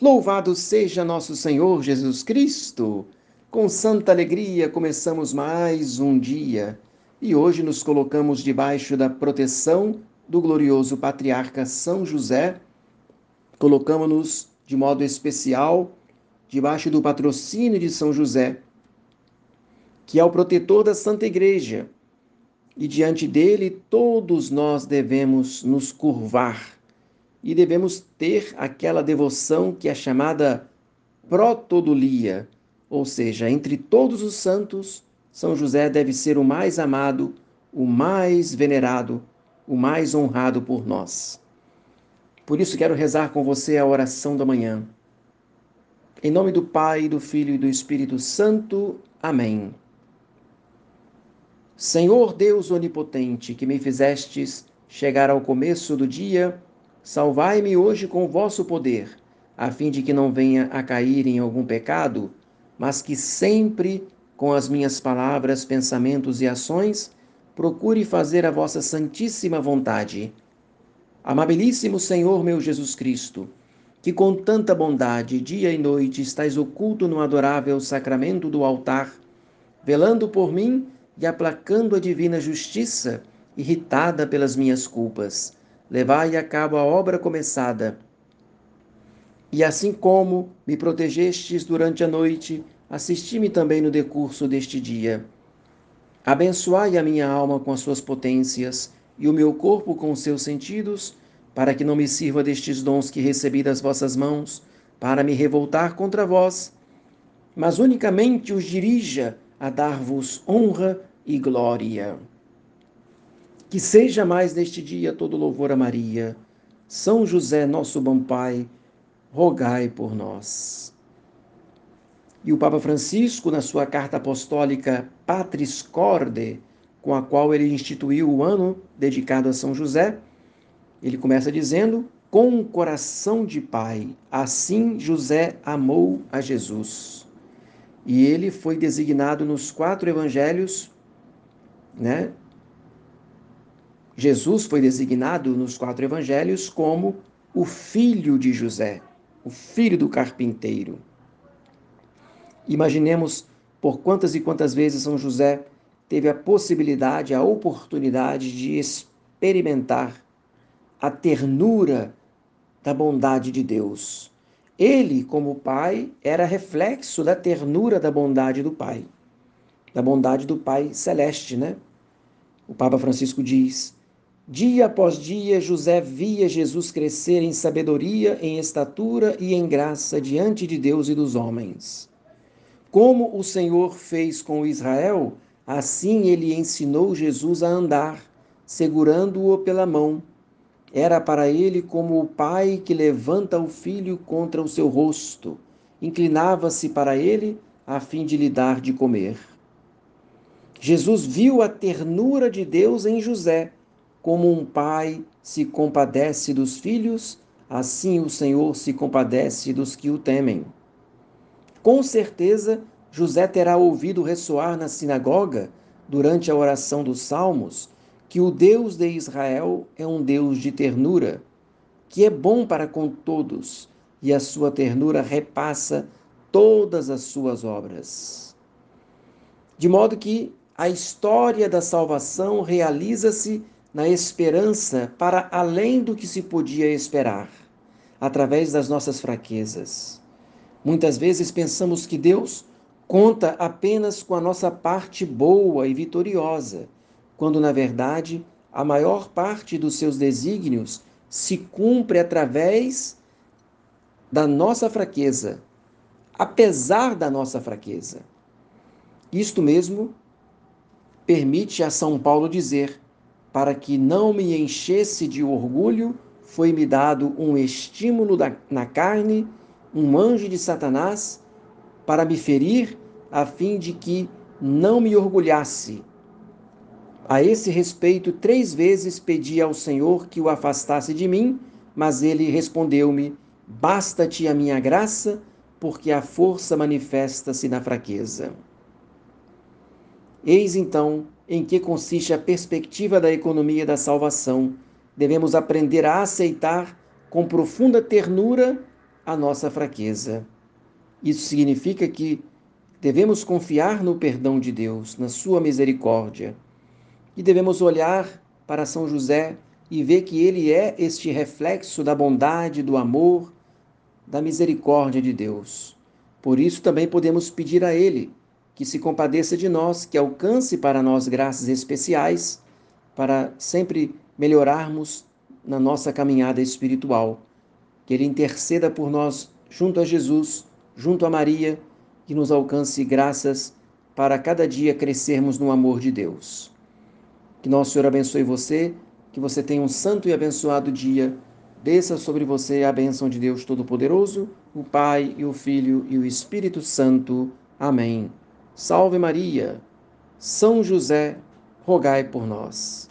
Louvado 0.00 0.54
seja 0.54 1.04
nosso 1.04 1.34
Senhor 1.34 1.82
Jesus 1.82 2.22
Cristo! 2.22 3.04
Com 3.50 3.68
santa 3.68 4.12
alegria 4.12 4.68
começamos 4.68 5.32
mais 5.32 5.98
um 5.98 6.16
dia 6.20 6.78
e 7.20 7.34
hoje 7.34 7.64
nos 7.64 7.82
colocamos 7.82 8.44
debaixo 8.44 8.96
da 8.96 9.10
proteção 9.10 9.96
do 10.28 10.40
glorioso 10.40 10.96
patriarca 10.96 11.66
São 11.66 12.06
José. 12.06 12.60
Colocamos-nos 13.58 14.48
de 14.64 14.76
modo 14.76 15.02
especial 15.02 15.90
debaixo 16.48 16.88
do 16.90 17.02
patrocínio 17.02 17.80
de 17.80 17.90
São 17.90 18.12
José, 18.12 18.60
que 20.06 20.20
é 20.20 20.24
o 20.24 20.30
protetor 20.30 20.84
da 20.84 20.94
Santa 20.94 21.26
Igreja, 21.26 21.90
e 22.76 22.86
diante 22.86 23.26
dele 23.26 23.82
todos 23.90 24.48
nós 24.48 24.86
devemos 24.86 25.64
nos 25.64 25.90
curvar 25.90 26.77
e 27.42 27.54
devemos 27.54 28.04
ter 28.18 28.54
aquela 28.56 29.02
devoção 29.02 29.72
que 29.72 29.88
é 29.88 29.94
chamada 29.94 30.68
protodolia, 31.28 32.48
ou 32.90 33.04
seja, 33.04 33.50
entre 33.50 33.76
todos 33.76 34.22
os 34.22 34.34
santos, 34.34 35.04
São 35.30 35.54
José 35.54 35.88
deve 35.88 36.12
ser 36.12 36.38
o 36.38 36.44
mais 36.44 36.78
amado, 36.78 37.34
o 37.72 37.86
mais 37.86 38.54
venerado, 38.54 39.22
o 39.66 39.76
mais 39.76 40.14
honrado 40.14 40.62
por 40.62 40.86
nós. 40.86 41.40
Por 42.46 42.60
isso 42.60 42.78
quero 42.78 42.94
rezar 42.94 43.30
com 43.30 43.44
você 43.44 43.76
a 43.76 43.86
oração 43.86 44.36
da 44.36 44.44
manhã. 44.44 44.82
Em 46.22 46.30
nome 46.30 46.50
do 46.50 46.62
Pai, 46.62 47.08
do 47.08 47.20
Filho 47.20 47.54
e 47.54 47.58
do 47.58 47.68
Espírito 47.68 48.18
Santo. 48.18 48.96
Amém. 49.22 49.74
Senhor 51.76 52.32
Deus 52.32 52.70
onipotente, 52.70 53.54
que 53.54 53.66
me 53.66 53.78
fizestes 53.78 54.66
chegar 54.88 55.30
ao 55.30 55.40
começo 55.40 55.96
do 55.96 56.08
dia, 56.08 56.60
Salvai-me 57.02 57.76
hoje 57.76 58.06
com 58.06 58.24
o 58.24 58.28
vosso 58.28 58.64
poder, 58.64 59.16
a 59.56 59.70
fim 59.70 59.90
de 59.90 60.02
que 60.02 60.12
não 60.12 60.32
venha 60.32 60.66
a 60.66 60.82
cair 60.82 61.26
em 61.26 61.38
algum 61.38 61.64
pecado, 61.64 62.30
mas 62.78 63.00
que 63.00 63.16
sempre, 63.16 64.06
com 64.36 64.52
as 64.52 64.68
minhas 64.68 65.00
palavras, 65.00 65.64
pensamentos 65.64 66.40
e 66.40 66.46
ações, 66.46 67.10
procure 67.56 68.04
fazer 68.04 68.44
a 68.44 68.50
vossa 68.50 68.82
santíssima 68.82 69.60
vontade. 69.60 70.32
Amabilíssimo 71.24 71.98
Senhor 71.98 72.44
meu 72.44 72.60
Jesus 72.60 72.94
Cristo, 72.94 73.48
que 74.02 74.12
com 74.12 74.34
tanta 74.34 74.74
bondade, 74.74 75.40
dia 75.40 75.72
e 75.72 75.78
noite, 75.78 76.22
estais 76.22 76.56
oculto 76.56 77.08
no 77.08 77.20
adorável 77.20 77.80
sacramento 77.80 78.48
do 78.48 78.64
altar, 78.64 79.12
velando 79.84 80.28
por 80.28 80.52
mim 80.52 80.86
e 81.16 81.26
aplacando 81.26 81.96
a 81.96 82.00
divina 82.00 82.40
justiça, 82.40 83.22
irritada 83.56 84.26
pelas 84.26 84.54
minhas 84.54 84.86
culpas 84.86 85.57
levai 85.90 86.36
a 86.36 86.42
cabo 86.42 86.76
a 86.76 86.84
obra 86.84 87.18
começada. 87.18 87.98
E 89.50 89.64
assim 89.64 89.92
como 89.92 90.50
me 90.66 90.76
protegestes 90.76 91.64
durante 91.64 92.04
a 92.04 92.08
noite, 92.08 92.62
assisti-me 92.90 93.48
também 93.48 93.80
no 93.80 93.90
decurso 93.90 94.46
deste 94.46 94.78
dia. 94.78 95.24
Abençoai 96.24 96.98
a 96.98 97.02
minha 97.02 97.26
alma 97.26 97.58
com 97.58 97.72
as 97.72 97.80
suas 97.80 98.00
potências 98.00 98.92
e 99.18 99.26
o 99.26 99.32
meu 99.32 99.54
corpo 99.54 99.94
com 99.94 100.12
os 100.12 100.20
seus 100.20 100.42
sentidos, 100.42 101.16
para 101.54 101.74
que 101.74 101.84
não 101.84 101.96
me 101.96 102.06
sirva 102.06 102.44
destes 102.44 102.82
dons 102.82 103.10
que 103.10 103.20
recebi 103.20 103.62
das 103.62 103.80
vossas 103.80 104.14
mãos, 104.14 104.62
para 105.00 105.24
me 105.24 105.32
revoltar 105.32 105.94
contra 105.94 106.26
vós, 106.26 106.72
mas 107.56 107.78
unicamente 107.78 108.52
os 108.52 108.64
dirija 108.64 109.38
a 109.58 109.70
dar-vos 109.70 110.42
honra 110.46 111.00
e 111.26 111.38
glória. 111.38 112.16
Que 113.70 113.78
seja 113.78 114.24
mais 114.24 114.54
neste 114.54 114.80
dia 114.80 115.12
todo 115.12 115.36
louvor 115.36 115.70
a 115.70 115.76
Maria. 115.76 116.34
São 116.86 117.26
José, 117.26 117.66
nosso 117.66 118.00
bom 118.00 118.18
Pai, 118.18 118.66
rogai 119.30 119.90
por 119.90 120.14
nós. 120.14 120.94
E 122.42 122.50
o 122.50 122.56
Papa 122.56 122.80
Francisco, 122.80 123.50
na 123.50 123.60
sua 123.60 123.84
carta 123.84 124.16
apostólica 124.16 125.06
Patris 125.26 125.82
Corde, 125.82 126.62
com 127.02 127.14
a 127.14 127.20
qual 127.20 127.54
ele 127.54 127.70
instituiu 127.70 128.30
o 128.30 128.42
ano 128.42 128.78
dedicado 128.96 129.50
a 129.50 129.52
São 129.52 129.74
José, 129.74 130.18
ele 131.02 131.18
começa 131.18 131.52
dizendo: 131.52 132.08
Com 132.30 132.48
um 132.48 132.64
coração 132.64 133.44
de 133.44 133.60
pai, 133.60 134.16
assim 134.30 134.98
José 134.98 135.56
amou 135.62 136.22
a 136.32 136.40
Jesus. 136.40 137.28
E 138.06 138.24
ele 138.24 138.50
foi 138.50 138.78
designado 138.78 139.44
nos 139.44 139.70
quatro 139.70 140.08
evangelhos, 140.08 140.90
né, 141.94 142.32
Jesus 144.20 144.66
foi 144.66 144.80
designado 144.80 145.54
nos 145.54 145.78
quatro 145.78 146.04
evangelhos 146.04 146.68
como 146.68 147.18
o 147.54 147.64
filho 147.64 148.36
de 148.36 148.52
José, 148.52 149.00
o 149.44 149.48
filho 149.48 149.96
do 149.96 150.08
carpinteiro. 150.08 150.98
Imaginemos 152.66 153.46
por 153.80 154.00
quantas 154.00 154.34
e 154.34 154.40
quantas 154.40 154.74
vezes 154.74 155.04
São 155.04 155.16
José 155.16 155.64
teve 156.08 156.28
a 156.28 156.34
possibilidade, 156.34 157.32
a 157.32 157.40
oportunidade 157.40 158.50
de 158.50 158.76
experimentar 158.76 160.20
a 161.00 161.12
ternura 161.12 162.12
da 162.82 162.92
bondade 162.92 163.52
de 163.52 163.62
Deus. 163.62 164.32
Ele, 164.76 165.22
como 165.22 165.54
pai, 165.54 166.10
era 166.24 166.44
reflexo 166.44 167.22
da 167.22 167.36
ternura 167.36 168.00
da 168.00 168.10
bondade 168.10 168.64
do 168.64 168.72
pai, 168.72 169.06
da 169.94 170.02
bondade 170.02 170.44
do 170.44 170.56
Pai 170.56 170.92
celeste, 170.92 171.56
né? 171.56 171.76
O 172.66 172.74
Papa 172.74 172.98
Francisco 172.98 173.44
diz: 173.44 173.96
Dia 174.50 174.86
após 174.86 175.18
dia, 175.18 175.60
José 175.60 176.00
via 176.00 176.48
Jesus 176.48 176.90
crescer 176.90 177.42
em 177.42 177.52
sabedoria, 177.52 178.38
em 178.40 178.58
estatura 178.58 179.36
e 179.38 179.52
em 179.52 179.68
graça 179.68 180.18
diante 180.22 180.66
de 180.66 180.78
Deus 180.78 181.10
e 181.10 181.14
dos 181.14 181.34
homens. 181.34 182.08
Como 182.90 183.38
o 183.38 183.44
Senhor 183.44 183.94
fez 183.94 184.40
com 184.40 184.64
Israel, 184.64 185.34
assim 185.66 186.28
ele 186.28 186.54
ensinou 186.54 187.14
Jesus 187.14 187.62
a 187.62 187.68
andar, 187.68 188.24
segurando-o 188.64 189.58
pela 189.58 189.84
mão. 189.84 190.22
Era 190.94 191.20
para 191.20 191.50
ele 191.50 191.82
como 191.82 192.18
o 192.18 192.26
pai 192.26 192.80
que 192.82 192.94
levanta 192.94 193.60
o 193.60 193.68
filho 193.68 194.16
contra 194.16 194.62
o 194.62 194.68
seu 194.68 194.88
rosto, 194.88 195.58
inclinava-se 196.00 196.88
para 196.88 197.18
ele 197.18 197.60
a 197.86 198.00
fim 198.00 198.24
de 198.24 198.38
lhe 198.38 198.48
dar 198.48 198.80
de 198.80 198.94
comer. 198.94 199.36
Jesus 200.80 201.26
viu 201.26 201.60
a 201.60 201.68
ternura 201.68 202.50
de 202.50 202.64
Deus 202.64 203.04
em 203.04 203.20
José 203.20 203.72
como 204.22 204.50
um 204.52 204.64
pai 204.64 205.24
se 205.42 205.64
compadece 205.64 206.52
dos 206.52 206.78
filhos, 206.78 207.38
assim 207.68 208.20
o 208.20 208.28
Senhor 208.28 208.74
se 208.74 208.92
compadece 208.92 209.72
dos 209.72 209.94
que 209.94 210.10
o 210.10 210.18
temem. 210.18 210.64
Com 211.82 212.02
certeza, 212.02 212.82
José 213.10 213.46
terá 213.46 213.76
ouvido 213.76 214.22
ressoar 214.22 214.76
na 214.76 214.88
sinagoga, 214.88 215.70
durante 216.08 216.50
a 216.50 216.54
oração 216.54 217.04
dos 217.04 217.20
Salmos, 217.20 217.88
que 218.28 218.40
o 218.40 218.50
Deus 218.50 218.96
de 218.96 219.08
Israel 219.08 219.86
é 219.96 220.06
um 220.06 220.22
Deus 220.22 220.58
de 220.58 220.72
ternura, 220.72 221.42
que 222.08 222.24
é 222.24 222.30
bom 222.30 222.66
para 222.66 222.86
com 222.86 223.08
todos, 223.08 223.88
e 224.22 224.32
a 224.32 224.40
sua 224.40 224.70
ternura 224.70 225.22
repassa 225.22 226.08
todas 226.50 227.10
as 227.10 227.22
suas 227.22 227.62
obras. 227.62 228.56
De 229.76 229.88
modo 229.88 230.16
que 230.16 230.52
a 230.76 230.88
história 230.88 231.68
da 231.68 231.80
salvação 231.80 232.62
realiza-se 232.62 233.64
na 233.92 234.08
esperança 234.08 235.12
para 235.18 235.48
além 235.50 236.02
do 236.02 236.14
que 236.14 236.26
se 236.26 236.42
podia 236.42 236.92
esperar, 236.92 237.48
através 238.20 238.72
das 238.72 238.88
nossas 238.88 239.20
fraquezas. 239.20 240.20
Muitas 240.84 241.16
vezes 241.18 241.50
pensamos 241.50 242.06
que 242.06 242.18
Deus 242.18 242.64
conta 243.06 243.50
apenas 243.58 244.22
com 244.22 244.34
a 244.34 244.40
nossa 244.40 244.70
parte 244.70 245.24
boa 245.24 245.86
e 245.86 245.94
vitoriosa, 245.94 246.88
quando 247.36 247.58
na 247.58 247.72
verdade 247.72 248.44
a 248.72 248.84
maior 248.84 249.28
parte 249.28 249.78
dos 249.78 249.96
seus 249.96 250.18
desígnios 250.18 251.02
se 251.28 251.56
cumpre 251.56 252.18
através 252.18 253.16
da 254.30 254.46
nossa 254.46 254.90
fraqueza, 254.90 255.62
apesar 256.38 257.14
da 257.14 257.30
nossa 257.30 257.60
fraqueza. 257.60 258.20
Isto 259.32 259.62
mesmo 259.62 260.14
permite 261.26 261.82
a 261.82 261.90
São 261.90 262.18
Paulo 262.18 262.48
dizer: 262.48 263.00
para 263.52 263.74
que 263.74 263.96
não 263.96 264.32
me 264.32 264.56
enchesse 264.58 265.26
de 265.26 265.42
orgulho, 265.42 266.14
foi-me 266.42 266.86
dado 266.86 267.34
um 267.38 267.56
estímulo 267.56 268.36
da, 268.36 268.52
na 268.70 268.86
carne, 268.86 269.46
um 269.94 270.18
anjo 270.18 270.48
de 270.48 270.58
Satanás, 270.58 271.42
para 272.06 272.24
me 272.24 272.36
ferir, 272.36 272.98
a 273.30 273.44
fim 273.44 273.78
de 273.78 273.92
que 273.92 274.28
não 274.60 275.00
me 275.00 275.14
orgulhasse. 275.14 276.02
A 277.28 277.42
esse 277.42 277.70
respeito, 277.70 278.32
três 278.32 278.72
vezes 278.72 279.18
pedi 279.18 279.60
ao 279.60 279.74
Senhor 279.74 280.28
que 280.28 280.40
o 280.40 280.48
afastasse 280.48 281.12
de 281.12 281.28
mim, 281.28 281.60
mas 281.94 282.22
ele 282.22 282.50
respondeu-me: 282.50 283.36
Basta-te 283.66 284.48
a 284.48 284.54
minha 284.54 284.80
graça, 284.80 285.42
porque 285.78 286.10
a 286.10 286.22
força 286.22 286.76
manifesta-se 286.76 287.68
na 287.68 287.82
fraqueza. 287.82 288.52
Eis 290.50 290.74
então 290.74 291.26
em 291.46 291.62
que 291.62 291.78
consiste 291.78 292.32
a 292.32 292.38
perspectiva 292.38 293.20
da 293.20 293.30
economia 293.30 293.84
da 293.84 293.98
salvação. 293.98 294.76
Devemos 295.14 295.54
aprender 295.54 296.06
a 296.06 296.22
aceitar 296.22 296.98
com 297.28 297.46
profunda 297.46 298.00
ternura 298.00 298.82
a 299.26 299.36
nossa 299.36 299.70
fraqueza. 299.70 300.46
Isso 301.22 301.42
significa 301.42 302.08
que 302.08 302.42
devemos 302.98 303.44
confiar 303.44 304.02
no 304.02 304.14
perdão 304.14 304.58
de 304.58 304.72
Deus, 304.72 305.18
na 305.18 305.28
sua 305.28 305.60
misericórdia. 305.60 306.56
E 307.36 307.42
devemos 307.42 307.82
olhar 307.82 308.42
para 308.66 308.86
São 308.86 309.06
José 309.06 309.54
e 309.90 310.02
ver 310.02 310.22
que 310.22 310.42
ele 310.42 310.72
é 310.72 310.94
este 310.98 311.30
reflexo 311.30 312.02
da 312.02 312.14
bondade, 312.14 312.82
do 312.82 312.96
amor, 312.96 313.52
da 314.26 314.40
misericórdia 314.40 315.20
de 315.20 315.34
Deus. 315.34 315.94
Por 316.40 316.58
isso 316.58 316.80
também 316.80 317.06
podemos 317.06 317.50
pedir 317.50 317.84
a 317.84 317.94
ele 317.94 318.32
que 318.78 318.84
se 318.84 319.00
compadeça 319.00 319.56
de 319.56 319.68
nós, 319.68 320.04
que 320.04 320.16
alcance 320.16 320.78
para 320.78 321.02
nós 321.02 321.26
graças 321.26 321.66
especiais 321.68 322.62
para 323.16 323.52
sempre 323.58 324.14
melhorarmos 324.38 325.24
na 325.64 325.80
nossa 325.80 326.12
caminhada 326.12 326.60
espiritual. 326.60 327.42
Que 328.06 328.14
Ele 328.14 328.24
interceda 328.24 328.88
por 328.88 329.10
nós 329.10 329.50
junto 329.68 329.98
a 329.98 330.04
Jesus, 330.04 330.64
junto 330.94 331.26
a 331.26 331.30
Maria, 331.30 331.76
que 332.24 332.36
nos 332.36 332.52
alcance 332.52 333.02
graças 333.02 333.74
para 334.14 334.38
cada 334.38 334.68
dia 334.68 334.94
crescermos 334.94 335.58
no 335.58 335.72
amor 335.72 335.98
de 335.98 336.12
Deus. 336.12 336.72
Que 337.60 337.68
nosso 337.68 337.90
Senhor 337.90 338.06
abençoe 338.06 338.44
você, 338.44 338.94
que 339.32 339.40
você 339.40 339.60
tenha 339.60 339.82
um 339.82 339.88
santo 339.88 340.28
e 340.28 340.32
abençoado 340.32 340.92
dia. 340.92 341.36
Desça 341.82 342.16
sobre 342.16 342.44
você 342.44 342.84
a 342.84 342.92
bênção 342.92 343.28
de 343.28 343.40
Deus 343.40 343.64
Todo-Poderoso, 343.64 344.48
o 344.72 344.84
Pai 344.84 345.34
e 345.36 345.44
o 345.44 345.52
Filho 345.52 346.06
e 346.08 346.16
o 346.16 346.24
Espírito 346.24 346.80
Santo. 346.80 347.50
Amém. 347.76 348.30
Salve 348.78 349.18
Maria! 349.18 349.80
São 350.38 350.84
José, 350.84 351.36
rogai 351.84 352.22
por 352.22 352.46
nós. 352.46 353.06